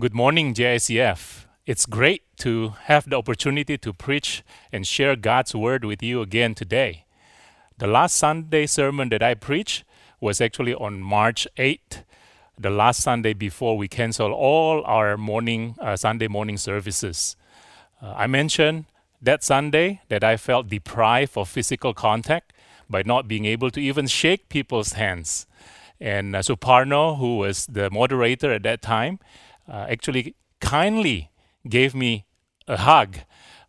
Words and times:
Good 0.00 0.14
morning, 0.14 0.54
JICF. 0.54 1.46
It's 1.66 1.84
great 1.84 2.22
to 2.36 2.74
have 2.84 3.10
the 3.10 3.16
opportunity 3.16 3.76
to 3.78 3.92
preach 3.92 4.44
and 4.70 4.86
share 4.86 5.16
God's 5.16 5.56
word 5.56 5.84
with 5.84 6.04
you 6.04 6.22
again 6.22 6.54
today. 6.54 7.04
The 7.78 7.88
last 7.88 8.14
Sunday 8.14 8.66
sermon 8.66 9.08
that 9.08 9.24
I 9.24 9.34
preached 9.34 9.82
was 10.20 10.40
actually 10.40 10.72
on 10.72 11.00
March 11.00 11.48
8th, 11.56 12.04
the 12.56 12.70
last 12.70 13.02
Sunday 13.02 13.32
before 13.32 13.76
we 13.76 13.88
cancel 13.88 14.32
all 14.32 14.84
our 14.84 15.16
morning 15.16 15.74
uh, 15.80 15.96
Sunday 15.96 16.28
morning 16.28 16.58
services. 16.58 17.34
Uh, 18.00 18.14
I 18.16 18.28
mentioned 18.28 18.84
that 19.20 19.42
Sunday 19.42 20.02
that 20.10 20.22
I 20.22 20.36
felt 20.36 20.68
deprived 20.68 21.36
of 21.36 21.48
physical 21.48 21.92
contact 21.92 22.52
by 22.88 23.02
not 23.04 23.26
being 23.26 23.46
able 23.46 23.72
to 23.72 23.80
even 23.80 24.06
shake 24.06 24.48
people's 24.48 24.92
hands. 24.92 25.48
And 26.00 26.36
uh, 26.36 26.42
Suparno, 26.42 27.18
who 27.18 27.38
was 27.38 27.66
the 27.66 27.90
moderator 27.90 28.52
at 28.52 28.62
that 28.62 28.80
time, 28.80 29.18
uh, 29.68 29.86
actually 29.88 30.34
kindly 30.60 31.30
gave 31.68 31.94
me 31.94 32.26
a 32.66 32.78
hug 32.78 33.18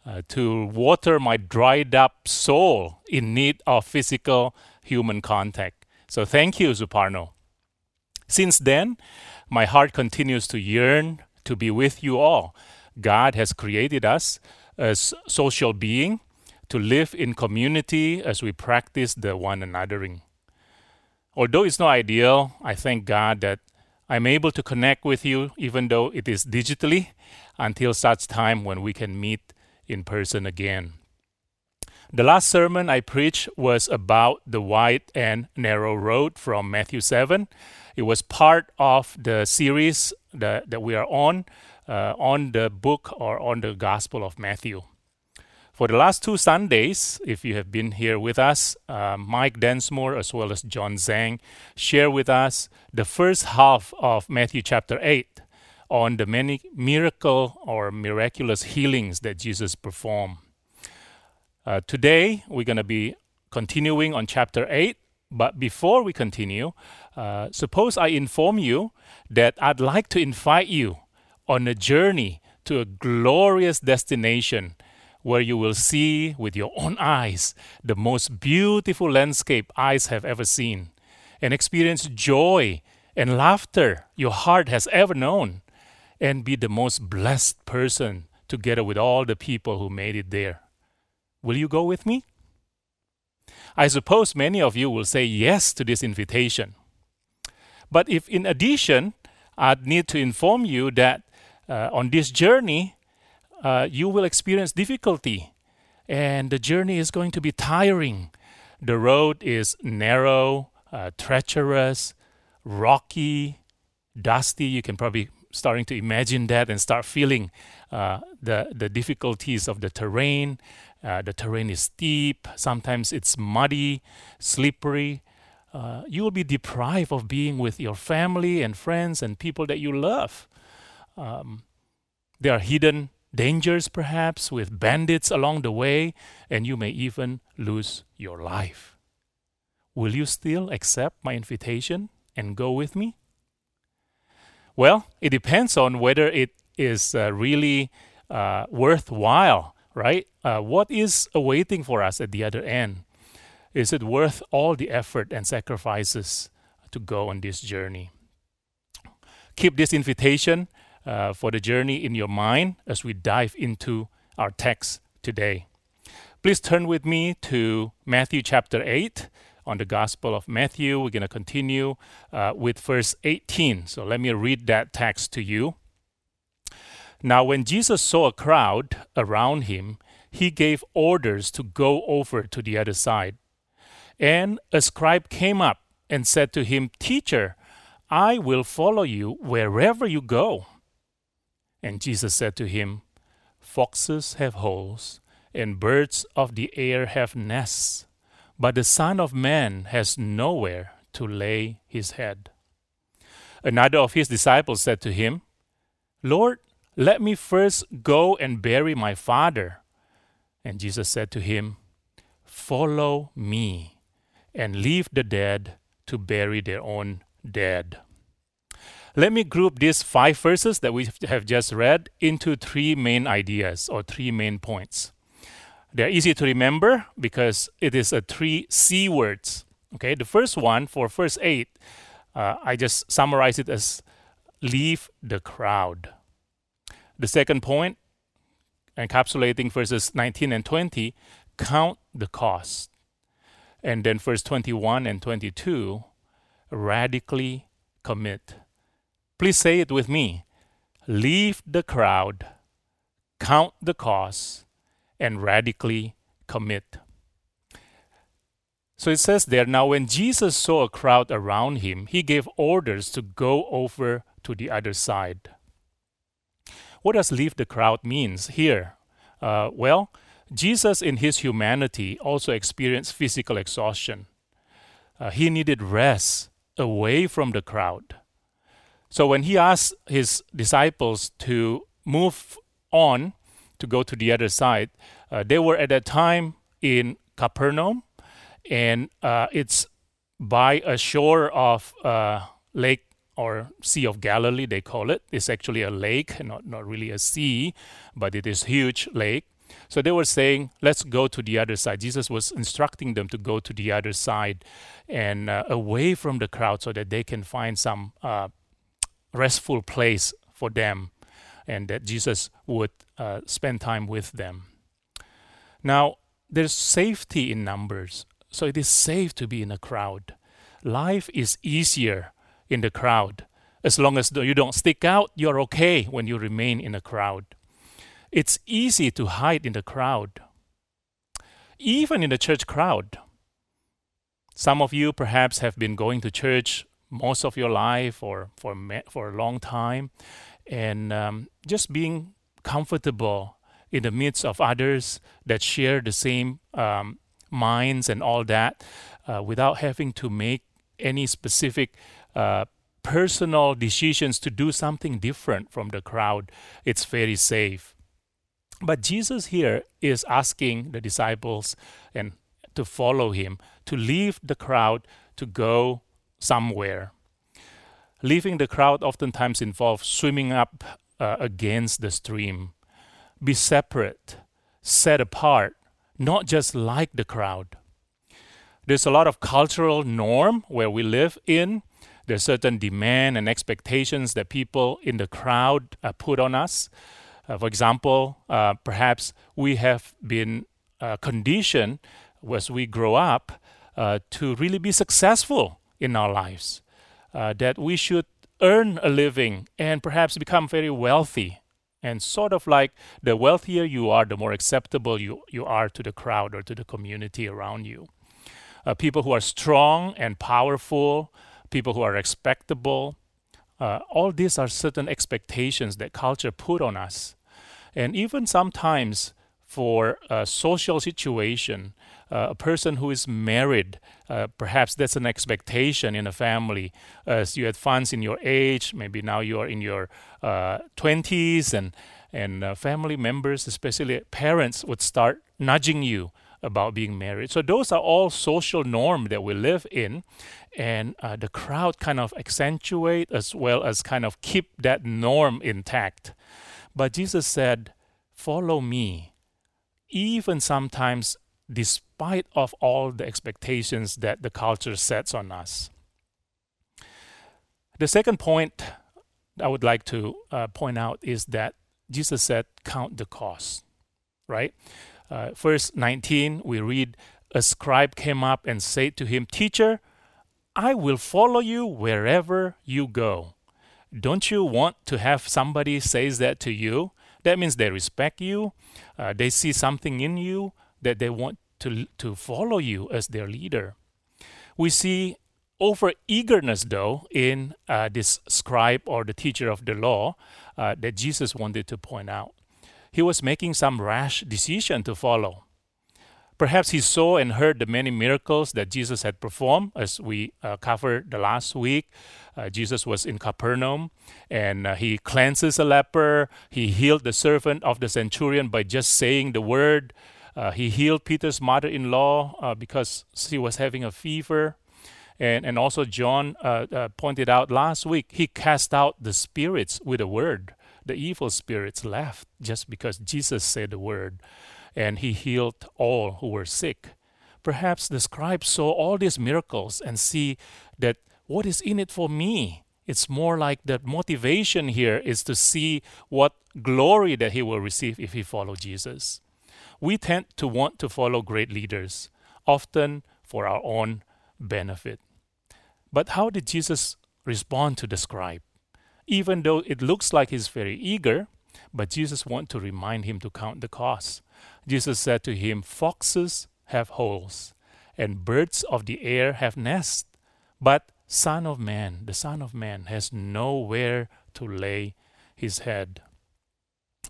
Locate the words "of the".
38.80-39.46, 119.68-119.90, 196.36-196.72, 489.68-489.96, 507.86-508.10, 558.90-559.24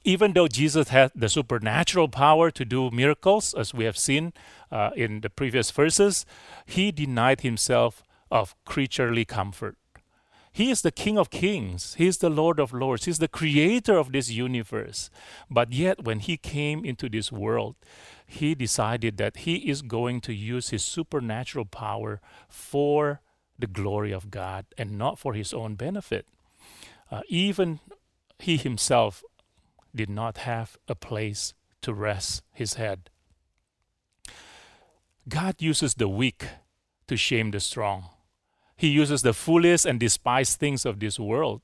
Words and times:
even 0.04 0.34
though 0.34 0.48
Jesus 0.48 0.90
had 0.90 1.12
the 1.16 1.30
supernatural 1.30 2.08
power 2.08 2.52
to 2.52 2.66
do 2.66 2.90
miracles, 2.92 3.54
as 3.54 3.74
we 3.74 3.86
have 3.86 3.98
seen 3.98 4.34
uh, 4.72 4.92
in 4.96 5.22
the 5.22 5.30
previous 5.30 5.72
verses, 5.72 6.26
he 6.66 6.92
denied 6.92 7.42
himself 7.42 8.04
of 8.32 8.56
creaturely 8.66 9.26
comfort. 9.26 9.76
He 10.52 10.72
is 10.72 10.82
the 10.82 10.92
King 10.92 11.18
of 11.18 11.30
Kings. 11.30 11.94
He 11.96 12.08
is 12.08 12.18
the 12.18 12.30
Lord 12.30 12.60
of 12.60 12.74
Lords. 12.74 13.06
He's 13.06 13.20
the 13.20 13.28
creator 13.28 13.98
of 13.98 14.12
this 14.12 14.30
universe. 14.30 15.10
But 15.50 15.72
yet, 15.72 16.04
when 16.04 16.20
he 16.20 16.38
came 16.38 16.84
into 16.84 17.08
this 17.08 17.32
world, 17.32 17.76
he 18.26 18.56
decided 18.56 19.18
that 19.18 19.38
he 19.38 19.70
is 19.70 19.82
going 19.82 20.22
to 20.22 20.34
use 20.34 20.70
his 20.70 20.84
supernatural 20.84 21.66
power 21.66 22.20
for 22.48 23.22
the 23.58 23.68
glory 23.68 24.12
of 24.12 24.32
God 24.32 24.66
and 24.78 24.98
not 24.98 25.20
for 25.20 25.34
his 25.34 25.54
own 25.54 25.76
benefit. 25.76 26.26
Uh, 27.12 27.22
even 27.28 27.80
he 28.38 28.58
himself 28.58 29.24
did 29.96 30.10
not 30.10 30.38
have 30.38 30.78
a 30.88 30.96
place 30.96 31.54
to 31.82 31.94
rest 31.94 32.44
his 32.54 32.76
head. 32.76 33.10
God 35.28 35.56
uses 35.60 35.96
the 35.96 36.08
weak 36.08 36.46
to 37.08 37.18
shame 37.18 37.52
the 37.52 37.60
strong. 37.60 38.10
He 38.80 38.88
uses 38.88 39.24
the 39.24 39.34
foolish 39.34 39.84
and 39.84 40.00
despised 40.00 40.58
things 40.58 40.86
of 40.86 41.02
this 41.02 41.20
world 41.20 41.60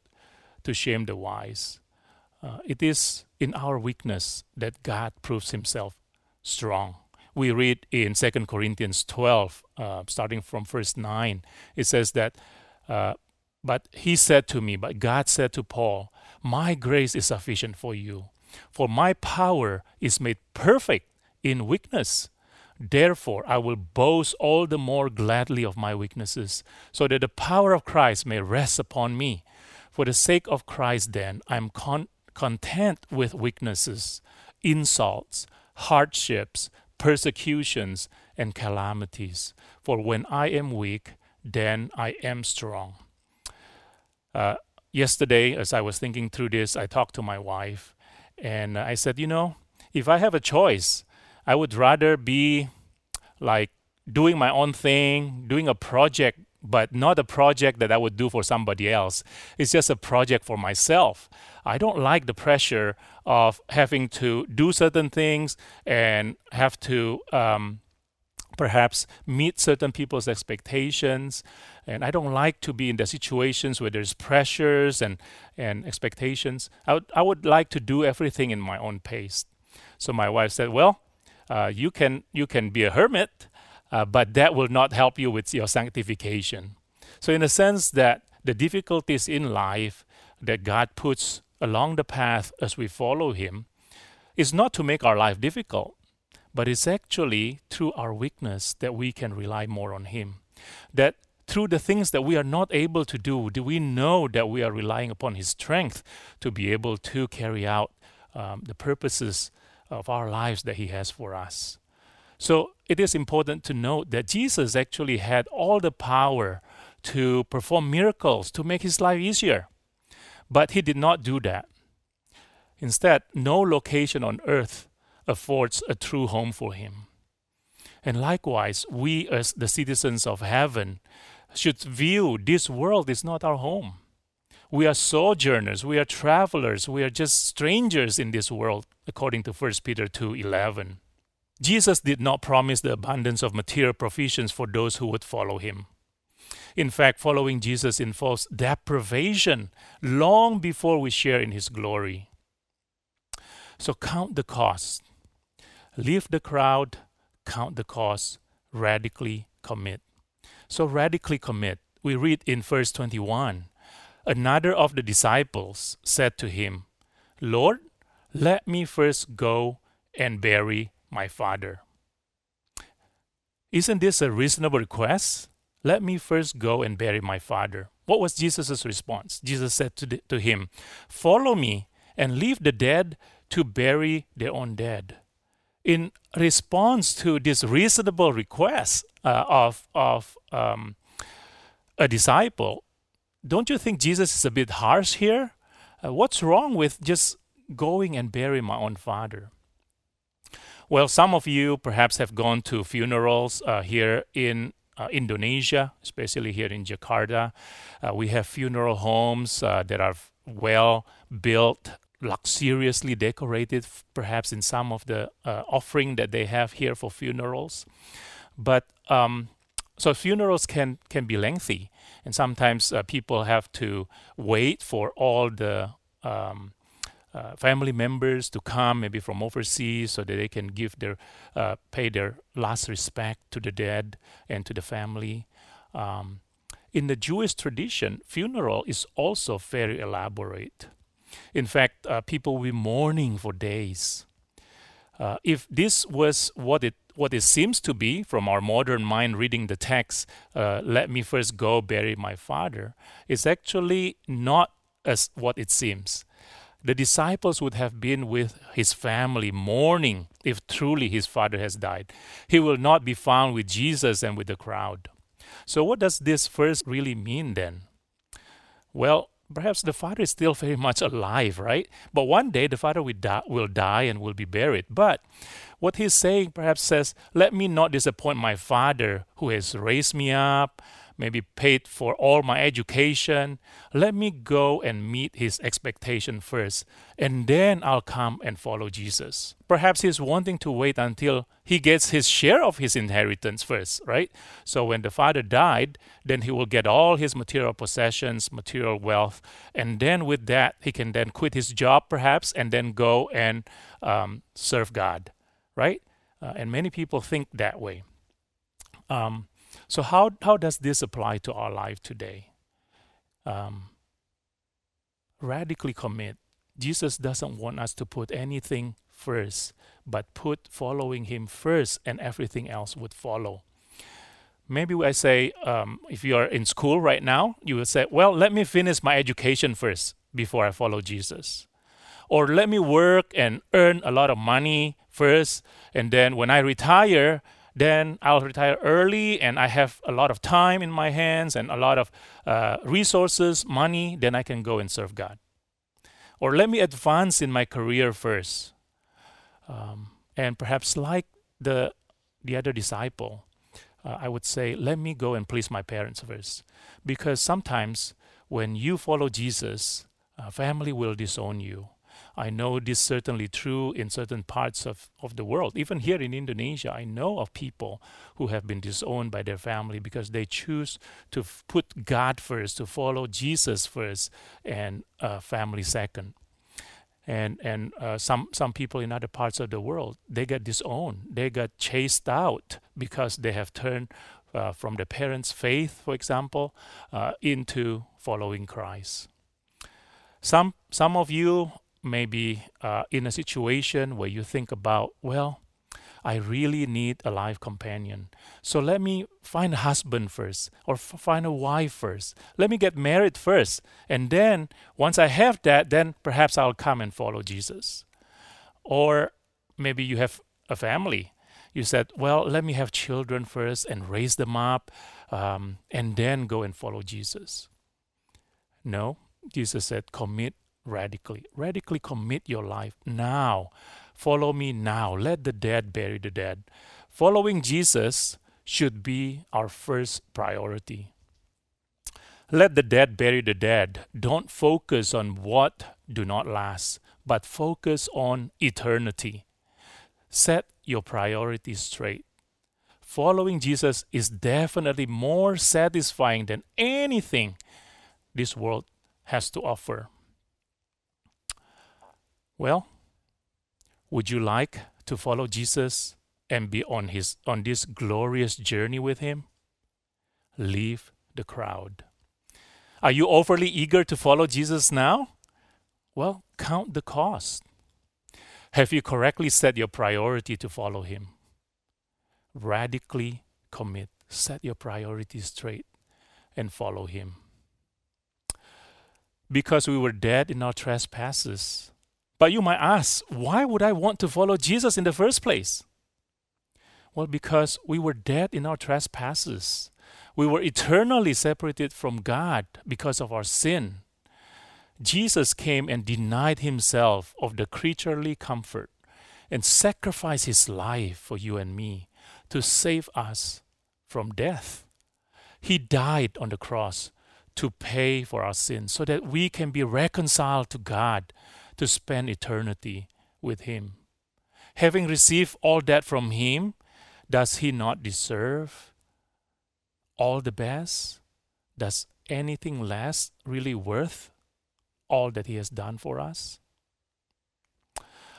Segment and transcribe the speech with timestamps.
[0.66, 1.80] to shame the wise.
[2.44, 5.96] Uh, it is in our weakness that God proves himself
[6.44, 6.98] strong.
[7.34, 11.42] We read in 2 Corinthians 12, uh, starting from verse 9,
[11.78, 12.36] it says that,
[12.90, 13.14] uh,
[13.64, 16.12] But he said to me, but God said to Paul,
[16.44, 18.26] My grace is sufficient for you,
[18.70, 21.08] for my power is made perfect
[21.44, 22.28] in weakness.
[22.79, 27.74] Therefore, I will boast all the more gladly of my weaknesses, so that the power
[27.74, 29.44] of Christ may rest upon me.
[29.91, 34.22] For the sake of Christ, then, I am con- content with weaknesses,
[34.62, 39.53] insults, hardships, persecutions, and calamities.
[39.82, 41.13] For when I am weak,
[41.46, 42.96] then I am strong.
[44.34, 44.55] Uh,
[44.91, 47.96] yesterday, as I was thinking through this, I talked to my wife,
[48.38, 49.55] and I said, You know,
[49.94, 51.05] if I have a choice,
[51.46, 52.70] I would rather be
[53.40, 53.72] like
[54.12, 58.30] doing my own thing, doing a project, but not a project that I would do
[58.30, 59.24] for somebody else.
[59.58, 61.30] It's just a project for myself.
[61.64, 67.82] I don't like the pressure of having to do certain things and have to um,
[68.58, 71.44] perhaps meet certain people's expectations.
[71.86, 75.18] And I don't like to be in the situations where there's pressures and,
[75.58, 76.70] and expectations.
[76.88, 79.46] I would, I would like to do everything in my own pace.
[79.98, 81.02] So my wife said, Well,
[81.50, 83.48] uh, you can you can be a hermit,
[83.92, 86.75] uh, but that will not help you with your sanctification.
[87.20, 90.06] So in a sense that the difficulties in life
[90.42, 93.66] that God puts along the path as we follow Him
[94.36, 95.96] is not to make our life difficult,
[96.54, 100.36] but it's actually through our weakness that we can rely more on Him.
[100.94, 101.16] That
[101.48, 104.64] through the things that we are not able to do, do we know that we
[104.64, 106.04] are relying upon His strength
[106.42, 107.92] to be able to carry out
[108.34, 109.52] um, the purposes
[109.89, 111.77] of our lives that He has for us.
[112.38, 116.62] So it is important to note that Jesus actually had all the power
[117.04, 119.68] to perform miracles to make His life easier.
[120.50, 121.68] But He did not do that.
[122.80, 124.88] Instead, no location on earth
[125.27, 127.08] affords a true home for Him.
[128.04, 131.00] And likewise, we as the citizens of heaven
[131.56, 133.94] should view this world is not our home.
[134.70, 139.54] We are sojourners, we are travelers, we are just strangers in this world, according to
[139.54, 141.00] 1 Peter 2:11.
[141.62, 145.86] Jesus did not promise the abundance of material provisions for those who would follow him.
[146.76, 149.70] In fact, following Jesus involves deprivation
[150.02, 152.30] long before we share in his glory.
[153.78, 155.04] So count the cost.
[155.98, 156.98] Leave the crowd,
[157.46, 158.40] count the cost,
[158.74, 160.02] radically commit.
[160.68, 161.80] So radically commit.
[162.04, 163.66] We read in verse 21
[164.28, 166.86] Another of the disciples said to him,
[167.40, 167.80] Lord,
[168.36, 169.80] let me first go
[170.20, 171.80] and bury my father.
[173.72, 175.48] Isn't this a reasonable request?
[175.86, 177.89] Let me first go and bury my father.
[178.06, 179.39] What was Jesus' response?
[179.42, 180.68] Jesus said to, the, to him,
[181.08, 181.88] Follow me
[182.18, 183.15] and leave the dead
[183.51, 185.18] to bury their own dead.
[185.86, 190.98] In response to this reasonable request uh, of, of um,
[191.98, 192.84] a disciple,
[193.48, 195.51] don't you think Jesus is a bit harsh here?
[196.04, 197.38] Uh, what's wrong with just
[197.76, 199.52] going and burying my own father?
[200.90, 206.52] Well, some of you perhaps have gone to funerals uh, here in uh, Indonesia, especially
[206.52, 207.52] here in Jakarta.
[208.02, 211.06] Uh, we have funeral homes uh, that are well
[211.42, 211.92] built,
[212.22, 217.86] luxuriously decorated, perhaps in some of the uh, offering that they have here for funerals.
[218.58, 219.50] But um,
[219.98, 221.90] so funerals can can be lengthy,
[222.24, 224.08] and sometimes uh, people have to
[224.38, 225.92] wait for all the
[226.24, 226.74] um,
[227.36, 231.18] uh, family members to come, maybe from overseas, so that they can give their
[231.56, 235.46] uh, pay their last respect to the dead and to the family.
[235.94, 236.39] Um,
[236.94, 240.88] in the Jewish tradition, funeral is also very elaborate.
[241.54, 244.25] In fact, uh, people will be mourning for days.
[245.20, 249.38] Uh, if this was what it what it seems to be from our modern mind
[249.38, 252.94] reading the text, uh, let me first go bury my father,
[253.27, 254.72] is actually not
[255.06, 256.25] as what it seems.
[256.86, 262.13] The disciples would have been with his family mourning if truly his father has died.
[262.48, 265.10] He will not be found with Jesus and with the crowd.
[265.65, 267.82] So, what does this verse really mean then?
[268.94, 271.88] Well, perhaps the father is still very much alive, right?
[272.13, 274.86] But one day the father will die, will die and will be buried.
[274.89, 275.22] But
[275.80, 280.32] what he's saying perhaps says, Let me not disappoint my father who has raised me
[280.32, 280.84] up,
[281.18, 283.60] maybe paid for all my education.
[283.94, 286.86] Let me go and meet his expectation first,
[287.18, 289.56] and then I'll come and follow Jesus.
[289.68, 294.32] Perhaps he's wanting to wait until he gets his share of his inheritance first, right?
[294.64, 299.42] So when the father died, then he will get all his material possessions, material wealth,
[299.74, 303.64] and then with that, he can then quit his job perhaps and then go and
[304.04, 305.32] um, serve God,
[305.76, 306.02] right?
[306.42, 308.04] Uh, and many people think that way.
[309.10, 309.48] Um,
[309.88, 312.51] so how how does this apply to our life today?
[313.46, 313.89] Um,
[315.41, 316.38] radically commit.
[316.77, 319.74] Jesus doesn't want us to put anything first,
[320.05, 323.63] but put following Him first, and everything else would follow.
[324.67, 328.34] Maybe I say, um, if you are in school right now, you will say, well,
[328.36, 331.67] let me finish my education first before I follow Jesus.
[332.29, 335.63] Or let me work and earn a lot of money first,
[335.94, 337.41] and then when I retire,
[337.75, 341.70] then I'll retire early and I have a lot of time in my hands and
[341.70, 342.10] a lot of
[342.46, 345.39] uh, resources, money, then I can go and serve God.
[346.39, 348.74] Or let me advance in my career first.
[349.67, 351.25] Um, and perhaps, like
[351.60, 351.94] the,
[352.44, 353.46] the other disciple,
[354.05, 356.63] uh, I would say, let me go and please my parents first.
[357.05, 358.13] Because sometimes
[358.48, 360.05] when you follow Jesus,
[360.38, 361.89] uh, family will disown you
[362.38, 365.78] I know this certainly true in certain parts of, of the world.
[365.78, 368.02] Even here in Indonesia, I know of people
[368.36, 371.00] who have been disowned by their family because they choose
[371.32, 374.30] to f- put God first, to follow Jesus first,
[374.64, 376.34] and uh, family second.
[377.28, 381.22] And and uh, some some people in other parts of the world they get disowned,
[381.32, 384.14] they got chased out because they have turned
[384.54, 386.74] uh, from the parents' faith, for example,
[387.12, 389.28] uh, into following Christ.
[390.42, 391.72] Some some of you
[392.05, 395.59] maybe uh, in a situation where you think about, well,
[396.24, 398.29] I really need a life companion.
[398.61, 402.35] So let me find a husband first or f- find a wife first.
[402.57, 403.81] Let me get married first.
[404.09, 408.05] And then once I have that, then perhaps I'll come and follow Jesus.
[408.83, 409.31] Or
[409.77, 411.33] maybe you have a family.
[411.74, 414.89] You said, well, let me have children first and raise them up
[415.31, 417.68] um, and then go and follow Jesus.
[418.83, 419.18] No,
[419.51, 420.55] Jesus said, commit
[420.86, 421.44] radically.
[421.56, 423.72] Radically commit your life now.
[424.14, 425.16] Follow me now.
[425.16, 426.64] Let the dead bury the dead.
[427.10, 431.14] Following Jesus should be our first priority.
[432.52, 434.06] Let the dead bury the dead.
[434.18, 439.46] Don't focus on what do not last, but focus on eternity.
[440.30, 442.26] Set your priorities straight.
[443.02, 447.56] Following Jesus is definitely more satisfying than anything
[448.34, 448.86] this world
[449.26, 450.10] has to offer.
[452.57, 452.87] Well,
[454.09, 456.15] would you like to follow Jesus
[456.50, 459.46] and be on his on this glorious journey with him?
[460.57, 462.03] Leave the crowd.
[463.03, 465.35] Are you overly eager to follow Jesus now?
[466.15, 467.63] Well, count the cost.
[468.72, 471.29] Have you correctly set your priority to follow him?
[472.53, 474.09] Radically commit.
[474.29, 475.85] Set your priorities straight
[476.55, 477.35] and follow him.
[479.51, 481.91] Because we were dead in our trespasses,
[482.38, 485.84] but you might ask, why would I want to follow Jesus in the first place?
[487.14, 489.90] Well, because we were dead in our trespasses.
[490.36, 494.00] We were eternally separated from God because of our sin.
[495.02, 498.90] Jesus came and denied himself of the creaturely comfort
[499.50, 502.10] and sacrificed his life for you and me
[502.50, 503.62] to save us
[504.08, 504.86] from death.
[505.62, 507.12] He died on the cross
[507.56, 511.32] to pay for our sins so that we can be reconciled to God
[511.77, 513.07] to spend eternity
[513.42, 513.94] with Him.
[514.75, 516.74] Having received all that from Him,
[517.29, 518.94] does He not deserve
[520.18, 521.20] all the best?
[521.77, 524.31] Does anything less really worth
[525.07, 526.59] all that He has done for us?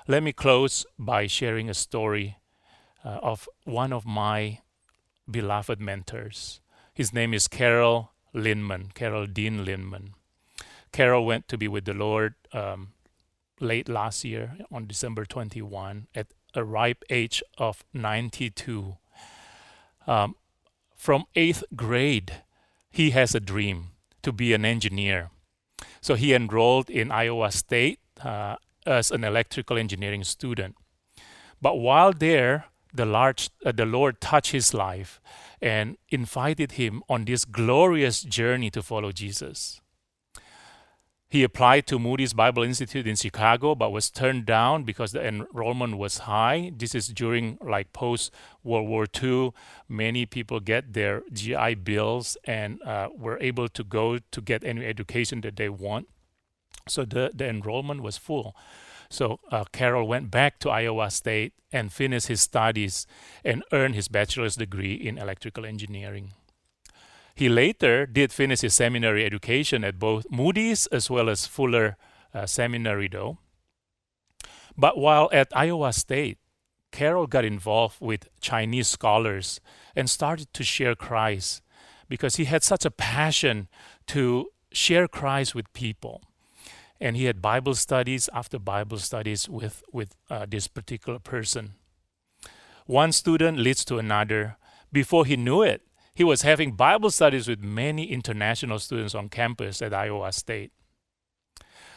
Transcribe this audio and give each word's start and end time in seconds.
Let 0.09 0.22
me 0.22 0.33
close 0.33 0.87
by 0.99 1.27
sharing 1.27 1.68
a 1.68 1.75
story 1.75 2.38
uh, 3.05 3.18
of 3.22 3.49
one 3.64 3.92
of 3.92 4.07
my 4.07 4.61
beloved 5.29 5.81
mentors. 5.81 6.61
His 6.94 7.12
name 7.12 7.35
is 7.35 7.49
Carol 7.49 8.12
Lindman, 8.33 8.92
Carol 8.94 9.27
Dean 9.27 9.64
Lindman. 9.64 10.14
Carol 10.92 11.27
went 11.27 11.49
to 11.49 11.59
be 11.59 11.68
with 11.68 11.85
the 11.85 11.92
Lord 11.92 12.35
um, 12.53 12.92
late 13.61 13.88
last 13.88 14.25
year 14.25 14.57
on 14.71 14.87
December 14.87 15.25
21 15.25 16.07
at 16.14 16.29
a 16.55 16.64
ripe 16.64 17.05
age 17.11 17.42
of 17.59 17.85
92. 17.92 18.97
Um, 20.07 20.37
from 20.95 21.25
eighth 21.35 21.64
grade, 21.75 22.42
he 22.90 23.11
has 23.11 23.35
a 23.35 23.40
dream 23.40 23.88
to 24.23 24.33
be 24.33 24.53
an 24.53 24.64
engineer. 24.64 25.31
So 26.01 26.14
he 26.14 26.35
enrolled 26.35 26.88
in 26.88 27.11
Iowa 27.11 27.51
State 27.51 28.01
uh, 28.23 28.57
as 28.87 29.11
an 29.11 29.25
electrical 29.25 29.77
engineering 29.77 30.25
student. 30.25 30.77
But 31.61 31.79
while 31.79 32.12
there, 32.12 32.66
the, 32.92 33.05
large, 33.05 33.51
uh, 33.64 33.73
the 33.73 33.87
Lord 33.87 34.21
touched 34.21 34.53
his 34.53 34.73
life 34.73 35.21
and 35.61 35.97
invited 36.09 36.73
him 36.73 37.03
on 37.09 37.25
this 37.25 37.45
glorious 37.45 38.23
journey 38.23 38.71
to 38.71 38.83
follow 38.83 39.12
Jesus. 39.12 39.81
He 41.29 41.43
applied 41.43 41.89
to 41.89 41.99
Moody's 41.99 42.33
Bible 42.33 42.62
Institute 42.62 43.07
in 43.07 43.17
Chicago, 43.17 43.75
but 43.75 43.91
was 43.91 44.11
turned 44.11 44.47
down 44.47 44.85
because 44.85 45.11
the 45.11 45.27
enrollment 45.27 45.99
was 45.99 46.19
high. 46.19 46.71
This 46.77 46.95
is 46.95 47.09
during 47.09 47.59
like 47.61 47.93
post 47.93 48.33
World 48.62 48.89
War 48.89 49.07
II. 49.21 49.51
Many 49.89 50.25
people 50.25 50.61
get 50.61 50.93
their 50.93 51.23
GI 51.33 51.77
bills 51.77 52.37
and 52.45 52.81
uh, 52.83 53.09
were 53.17 53.39
able 53.41 53.69
to 53.69 53.83
go 53.83 54.19
to 54.19 54.41
get 54.41 54.62
any 54.62 54.87
education 54.87 55.41
that 55.41 55.57
they 55.57 55.69
want. 55.69 56.07
So 56.89 57.05
the, 57.05 57.33
the 57.35 57.49
enrollment 57.49 58.03
was 58.03 58.17
full. 58.17 58.55
So 59.11 59.41
uh, 59.51 59.65
went 60.05 60.31
back 60.31 60.61
to 60.61 60.71
Iowa 60.71 61.11
State 61.11 61.55
and 61.73 61.93
finished 61.93 62.29
his 62.29 62.41
studies 62.41 63.07
and 63.45 63.65
earned 63.73 63.97
his 63.97 64.07
bachelor's 64.07 64.55
degree 64.55 64.95
in 64.95 65.19
electrical 65.19 65.67
engineering. 65.67 66.35
He 67.37 67.49
later 67.49 68.07
did 68.07 68.33
finish 68.33 68.62
his 68.62 68.75
seminary 68.75 69.25
education 69.25 69.85
at 69.85 69.99
both 69.99 70.27
Moody's 70.31 70.87
as 70.87 71.11
well 71.11 71.29
as 71.29 71.46
Fuller 71.46 71.96
uh, 72.35 72.46
Seminary, 72.46 73.09
though. 73.09 73.38
But 74.77 74.96
while 74.96 75.29
at 75.33 75.49
Iowa 75.55 75.92
State, 75.92 76.38
Carroll 76.92 77.27
got 77.27 77.44
involved 77.44 77.96
with 78.01 78.29
Chinese 78.40 78.88
scholars 78.88 79.61
and 79.94 80.09
started 80.09 80.53
to 80.55 80.64
share 80.64 80.94
Christ 80.94 81.62
because 82.09 82.37
he 82.37 82.46
had 82.46 82.62
such 82.62 82.87
a 82.87 82.90
passion 82.90 83.68
to 84.07 84.49
share 84.72 85.07
Christ 85.07 85.55
with 85.55 85.70
people 85.75 86.22
and 87.01 87.16
he 87.16 87.25
had 87.25 87.42
Bible 87.42 87.75
studies 87.75 88.29
after 88.33 88.59
Bible 88.59 88.99
studies 88.99 89.49
with 89.49 89.83
with 89.92 90.16
uh, 90.31 90.46
this 90.49 90.68
particular 90.68 91.18
person. 91.18 91.75
One 92.87 93.12
student 93.12 93.59
leads 93.59 93.85
to 93.87 93.99
another. 93.99 94.57
Before 94.92 95.27
he 95.27 95.37
knew 95.37 95.62
it, 95.62 95.83
he 96.16 96.24
was 96.24 96.40
having 96.40 96.72
Bible 96.72 97.11
studies 97.11 97.46
with 97.46 97.61
many 97.61 98.11
international 98.11 98.79
students 98.79 99.14
on 99.14 99.29
campus 99.29 99.83
at 99.83 99.92
Iowa 99.92 100.33
State. 100.33 100.72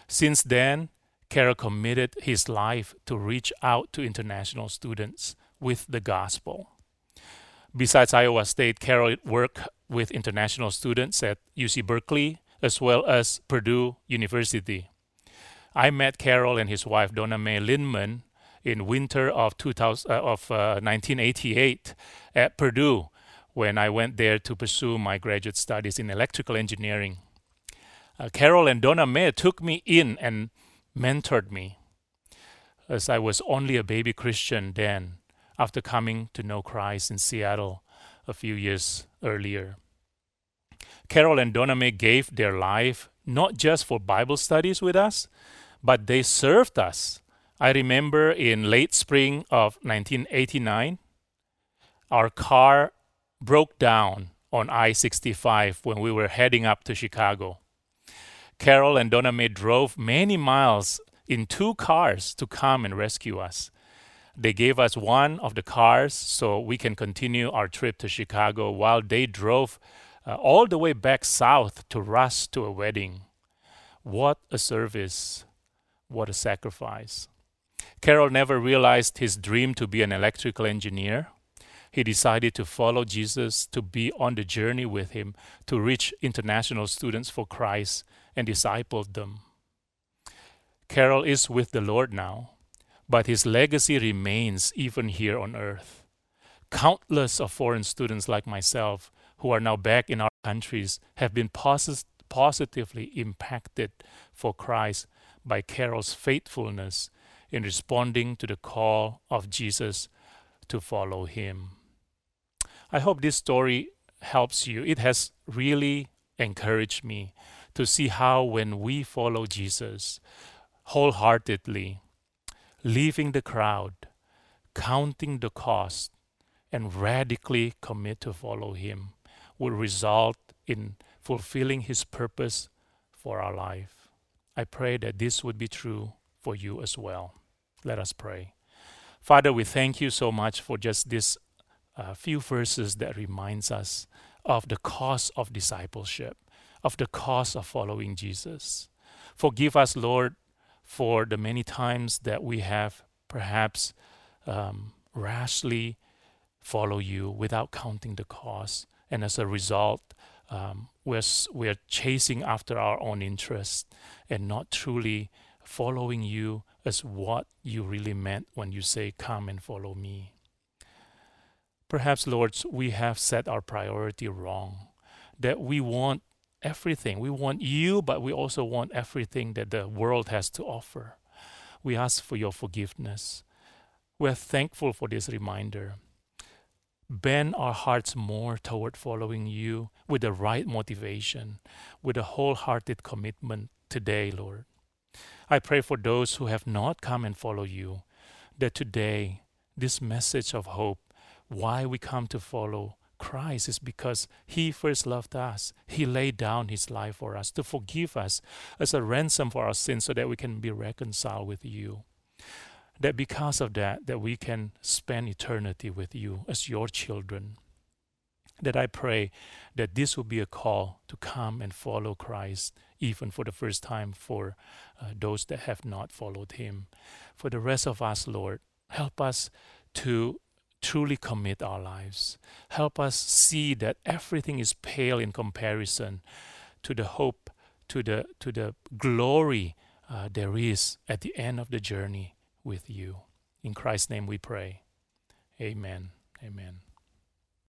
Since 0.09 0.43
then, 0.43 0.89
Carroll 1.29 1.55
committed 1.55 2.15
his 2.21 2.49
life 2.49 2.93
to 3.05 3.17
reach 3.17 3.53
out 3.63 3.93
to 3.93 4.03
international 4.03 4.67
students 4.67 5.37
with 5.61 5.85
the 5.87 6.01
gospel. 6.01 6.67
Besides 7.73 8.13
Iowa 8.13 8.43
State, 8.43 8.81
Carroll 8.81 9.15
worked 9.23 9.61
with 9.87 10.11
international 10.11 10.71
students 10.71 11.23
at 11.23 11.37
UC 11.57 11.85
Berkeley, 11.85 12.41
as 12.61 12.81
well 12.81 13.05
as 13.05 13.39
Purdue 13.47 13.95
University. 14.05 14.89
I 15.73 15.91
met 15.91 16.17
Carroll 16.17 16.57
and 16.57 16.69
his 16.69 16.85
wife 16.85 17.13
Donna 17.13 17.37
Mae 17.37 17.61
Lindman 17.61 18.23
in 18.65 18.85
winter 18.85 19.29
of 19.29 19.57
2000 19.57 20.11
uh, 20.11 20.15
of 20.15 20.51
uh, 20.51 20.81
1988 20.83 21.95
at 22.35 22.57
Purdue 22.57 23.07
when 23.59 23.77
I 23.77 23.89
went 23.89 24.15
there 24.15 24.39
to 24.39 24.55
pursue 24.55 24.97
my 24.97 25.17
graduate 25.17 25.57
studies 25.57 25.99
in 25.99 26.09
electrical 26.09 26.55
engineering. 26.55 27.17
Uh, 28.17 28.29
Carroll 28.31 28.69
and 28.69 28.81
Donna 28.81 29.05
Mae 29.05 29.31
took 29.31 29.61
me 29.61 29.83
in 29.85 30.17
and 30.21 30.49
mentored 30.97 31.51
me 31.51 31.77
as 32.87 33.09
I 33.09 33.19
was 33.19 33.41
only 33.45 33.75
a 33.75 33.83
baby 33.83 34.13
Christian 34.13 34.71
then 34.75 35.15
after 35.57 35.81
coming 35.81 36.29
to 36.35 36.41
know 36.41 36.61
Christ 36.61 37.11
in 37.11 37.17
Seattle 37.17 37.83
a 38.29 38.33
few 38.33 38.53
years 38.53 39.05
earlier. 39.21 39.75
Carol 41.09 41.37
and 41.37 41.53
Donna 41.53 41.75
Mae 41.75 41.91
gave 41.91 42.33
their 42.33 42.57
life 42.57 43.09
not 43.25 43.57
just 43.57 43.83
for 43.83 43.99
Bible 43.99 44.37
studies 44.37 44.81
with 44.81 44.95
us, 44.95 45.27
but 45.83 46.07
they 46.07 46.23
served 46.23 46.79
us. 46.79 47.19
I 47.59 47.71
remember 47.71 48.31
in 48.31 48.69
late 48.69 48.93
spring 48.93 49.43
of 49.51 49.77
1989, 49.83 50.97
our 52.09 52.29
car 52.29 52.93
broke 53.41 53.77
down 53.79 54.31
on 54.51 54.69
I 54.69 54.91
65 54.91 55.81
when 55.83 55.99
we 55.99 56.11
were 56.11 56.27
heading 56.27 56.65
up 56.65 56.83
to 56.85 56.95
Chicago. 56.95 57.59
Carol 58.57 58.97
and 58.97 59.09
Donna 59.09 59.31
Mae 59.31 59.47
drove 59.47 59.97
many 59.97 60.35
miles 60.35 60.99
in 61.27 61.45
two 61.45 61.75
cars 61.75 62.33
to 62.35 62.47
come 62.47 62.83
and 62.83 62.97
rescue 62.97 63.39
us. 63.39 63.71
They 64.35 64.53
gave 64.53 64.79
us 64.79 64.97
one 64.97 65.39
of 65.39 65.55
the 65.55 65.61
cars 65.61 66.13
so 66.13 66.59
we 66.59 66.77
can 66.77 66.95
continue 66.95 67.51
our 67.51 67.67
trip 67.67 67.97
to 67.99 68.07
Chicago 68.07 68.71
while 68.71 69.01
they 69.01 69.25
drove 69.25 69.79
uh, 70.25 70.35
all 70.35 70.65
the 70.67 70.77
way 70.77 70.93
back 70.93 71.23
south 71.25 71.87
to 71.89 72.01
rush 72.01 72.47
to 72.47 72.65
a 72.65 72.71
wedding. 72.71 73.21
What 74.03 74.39
a 74.51 74.57
service! 74.57 75.45
What 76.07 76.29
a 76.29 76.33
sacrifice! 76.33 77.27
Carol 78.01 78.29
never 78.29 78.59
realized 78.59 79.17
his 79.17 79.37
dream 79.37 79.73
to 79.75 79.87
be 79.87 80.01
an 80.01 80.11
electrical 80.11 80.65
engineer. 80.65 81.27
He 81.91 82.03
decided 82.03 82.53
to 82.55 82.65
follow 82.65 83.03
Jesus, 83.03 83.65
to 83.67 83.81
be 83.81 84.11
on 84.13 84.35
the 84.35 84.43
journey 84.43 84.85
with 84.85 85.11
him, 85.11 85.33
to 85.67 85.79
reach 85.79 86.13
international 86.21 86.87
students 86.87 87.29
for 87.29 87.45
Christ 87.45 88.03
and 88.35 88.45
disciple 88.45 89.03
them. 89.03 89.39
Carol 90.87 91.23
is 91.23 91.49
with 91.49 91.71
the 91.71 91.81
Lord 91.81 92.13
now, 92.13 92.51
but 93.07 93.27
his 93.27 93.45
legacy 93.45 93.97
remains 93.97 94.71
even 94.75 95.09
here 95.09 95.39
on 95.39 95.55
earth. 95.55 96.03
Countless 96.71 97.39
of 97.39 97.51
foreign 97.51 97.83
students 97.83 98.27
like 98.27 98.45
myself 98.45 99.11
who 99.37 99.51
are 99.51 99.59
now 99.59 99.75
back 99.75 100.09
in 100.09 100.21
our 100.21 100.29
countries 100.43 100.99
have 101.15 101.33
been 101.33 101.49
posit- 101.49 102.05
positively 102.29 103.05
impacted 103.15 103.91
for 104.31 104.53
Christ 104.53 105.07
by 105.43 105.61
Carol's 105.61 106.13
faithfulness 106.13 107.09
in 107.51 107.63
responding 107.63 108.35
to 108.35 108.45
the 108.45 108.55
call 108.55 109.21
of 109.31 109.49
Jesus 109.49 110.07
to 110.67 110.79
follow 110.79 111.25
him. 111.25 111.78
I 112.91 112.99
hope 112.99 113.21
this 113.21 113.35
story 113.35 113.89
helps 114.21 114.67
you. 114.67 114.83
It 114.83 114.99
has 114.99 115.31
really 115.45 116.07
encouraged 116.37 117.03
me 117.03 117.33
to 117.75 117.85
see 117.85 118.07
how, 118.07 118.43
when 118.43 118.79
we 118.79 119.03
follow 119.03 119.45
Jesus 119.45 120.19
wholeheartedly, 120.85 122.01
leaving 122.83 123.31
the 123.31 123.41
crowd, 123.41 123.93
counting 124.73 125.39
the 125.39 125.49
cost, 125.51 126.11
and 126.71 126.93
radically 126.93 127.73
commit 127.81 128.21
to 128.21 128.33
follow 128.33 128.73
him, 128.73 129.09
will 129.59 129.71
result 129.71 130.37
in 130.65 130.95
fulfilling 131.19 131.81
His 131.81 132.03
purpose 132.03 132.69
for 133.11 133.39
our 133.41 133.55
life. 133.55 134.07
I 134.55 134.63
pray 134.63 134.97
that 134.97 135.19
this 135.19 135.43
would 135.43 135.57
be 135.57 135.67
true 135.67 136.13
for 136.41 136.55
you 136.55 136.81
as 136.81 136.97
well. 136.97 137.35
Let 137.83 137.99
us 137.99 138.13
pray. 138.13 138.53
Father, 139.21 139.51
we 139.53 139.63
thank 139.63 140.01
you 140.01 140.09
so 140.09 140.31
much 140.31 140.61
for 140.61 140.77
just 140.77 141.09
this 141.09 141.37
uh, 141.99 142.13
few 142.13 142.39
verses 142.39 142.95
that 142.95 143.17
reminds 143.17 143.71
us 143.71 144.07
of 144.45 144.67
the 144.67 144.77
cost 144.77 145.31
of 145.35 145.51
discipleship, 145.51 146.37
of 146.83 146.97
the 146.97 147.07
cost 147.07 147.55
of 147.55 147.65
following 147.65 148.15
Jesus. 148.15 148.89
Forgive 149.35 149.75
us, 149.75 149.95
Lord, 149.95 150.35
for 150.83 151.25
the 151.25 151.37
many 151.37 151.63
times 151.63 152.19
that 152.19 152.43
we 152.43 152.59
have 152.59 153.03
perhaps 153.27 153.93
um, 154.47 154.93
rashly 155.13 155.97
follow 156.61 156.99
you 156.99 157.29
without 157.29 157.71
counting 157.71 158.15
the 158.15 158.23
cost 158.23 158.87
and 159.11 159.23
as 159.23 159.39
a 159.39 159.47
result, 159.47 160.01
um, 160.49 160.89
we're 161.03 161.21
we're 161.51 161.77
chasing 161.87 162.43
after 162.43 162.77
our 162.77 163.01
own 163.01 163.21
interests 163.21 163.85
and 164.29 164.47
not 164.47 164.71
truly 164.71 165.29
following 165.63 166.23
you 166.23 166.63
as 166.85 167.03
what 167.03 167.47
you 167.63 167.83
really 167.83 168.13
meant 168.13 168.47
when 168.53 168.71
you 168.71 168.81
say, 168.81 169.13
"Come 169.17 169.49
and 169.49 169.61
follow 169.61 169.95
me." 169.95 170.33
Perhaps, 171.89 172.27
Lord, 172.27 172.55
we 172.71 172.91
have 172.91 173.19
set 173.19 173.47
our 173.47 173.61
priority 173.61 174.27
wrong. 174.27 174.87
That 175.39 175.59
we 175.59 175.81
want 175.81 176.21
everything. 176.61 177.19
We 177.19 177.29
want 177.29 177.61
you, 177.61 178.01
but 178.01 178.21
we 178.21 178.31
also 178.31 178.63
want 178.63 178.91
everything 178.93 179.53
that 179.53 179.71
the 179.71 179.87
world 179.87 180.29
has 180.29 180.49
to 180.51 180.63
offer. 180.63 181.17
We 181.83 181.95
ask 181.95 182.23
for 182.23 182.35
your 182.35 182.51
forgiveness. 182.51 183.43
We're 184.19 184.35
thankful 184.35 184.93
for 184.93 185.07
this 185.07 185.29
reminder 185.29 185.95
bend 187.09 187.55
our 187.57 187.73
hearts 187.73 188.15
more 188.15 188.57
toward 188.57 188.95
following 188.95 189.47
you 189.47 189.89
with 190.07 190.21
the 190.21 190.31
right 190.31 190.67
motivation, 190.67 191.57
with 192.03 192.15
a 192.17 192.21
wholehearted 192.23 193.01
commitment 193.01 193.69
today, 193.89 194.29
Lord. 194.29 194.65
I 195.49 195.57
pray 195.57 195.81
for 195.81 195.97
those 195.97 196.35
who 196.35 196.45
have 196.45 196.67
not 196.67 197.01
come 197.01 197.25
and 197.25 197.35
follow 197.35 197.63
you, 197.63 198.03
that 198.59 198.75
today, 198.75 199.41
this 199.75 199.99
message 199.99 200.53
of 200.53 200.67
hope, 200.67 200.99
why 201.49 201.85
we 201.85 201.97
come 201.97 202.27
to 202.27 202.39
follow 202.39 202.95
Christ 203.17 203.67
is 203.67 203.79
because 203.79 204.27
He 204.45 204.71
first 204.71 205.05
loved 205.05 205.35
us. 205.35 205.73
He 205.87 206.05
laid 206.05 206.37
down 206.37 206.69
His 206.69 206.89
life 206.89 207.17
for 207.17 207.35
us 207.35 207.51
to 207.51 207.63
forgive 207.63 208.15
us 208.15 208.41
as 208.79 208.93
a 208.93 209.03
ransom 209.03 209.49
for 209.49 209.65
our 209.65 209.73
sins 209.73 210.05
so 210.05 210.13
that 210.13 210.29
we 210.29 210.37
can 210.37 210.59
be 210.59 210.71
reconciled 210.71 211.47
with 211.47 211.65
you 211.65 212.03
that 212.99 213.15
because 213.15 213.61
of 213.61 213.73
that 213.73 214.05
that 214.05 214.19
we 214.19 214.35
can 214.35 214.71
spend 214.81 215.29
eternity 215.29 215.89
with 215.89 216.13
you 216.13 216.43
as 216.47 216.69
your 216.69 216.87
children 216.87 217.55
that 218.61 218.75
I 218.75 218.87
pray 218.87 219.31
that 219.75 219.95
this 219.95 220.17
will 220.17 220.25
be 220.25 220.39
a 220.39 220.45
call 220.45 220.99
to 221.07 221.15
come 221.15 221.61
and 221.61 221.73
follow 221.73 222.13
Christ, 222.13 222.73
even 222.99 223.31
for 223.31 223.45
the 223.45 223.53
first 223.53 223.83
time 223.83 224.11
for 224.11 224.57
uh, 225.01 225.11
those 225.17 225.45
that 225.45 225.59
have 225.59 225.85
not 225.85 226.11
followed 226.11 226.53
Him. 226.53 226.87
For 227.37 227.49
the 227.49 227.61
rest 227.61 227.87
of 227.87 228.01
us, 228.01 228.27
Lord, 228.27 228.59
help 228.89 229.21
us 229.21 229.49
to 229.93 230.41
truly 230.81 231.17
commit 231.17 231.61
our 231.61 231.79
lives. 231.79 232.37
Help 232.69 232.99
us 232.99 233.15
see 233.15 233.73
that 233.75 233.97
everything 234.05 234.59
is 234.59 234.73
pale 234.73 235.19
in 235.19 235.31
comparison 235.31 236.21
to 236.83 236.93
the 236.93 237.03
hope, 237.03 237.49
to 237.89 238.03
the 238.03 238.25
to 238.39 238.51
the 238.51 238.75
glory 238.97 239.75
uh, 240.09 240.29
there 240.31 240.57
is 240.57 240.97
at 241.07 241.21
the 241.21 241.37
end 241.37 241.59
of 241.59 241.69
the 241.69 241.79
journey 241.79 242.35
with 242.63 242.89
you. 242.89 243.17
In 243.63 243.73
Christ's 243.73 244.09
name 244.09 244.25
we 244.25 244.37
pray. 244.37 244.83
Amen. 245.61 246.09
Amen. 246.43 246.88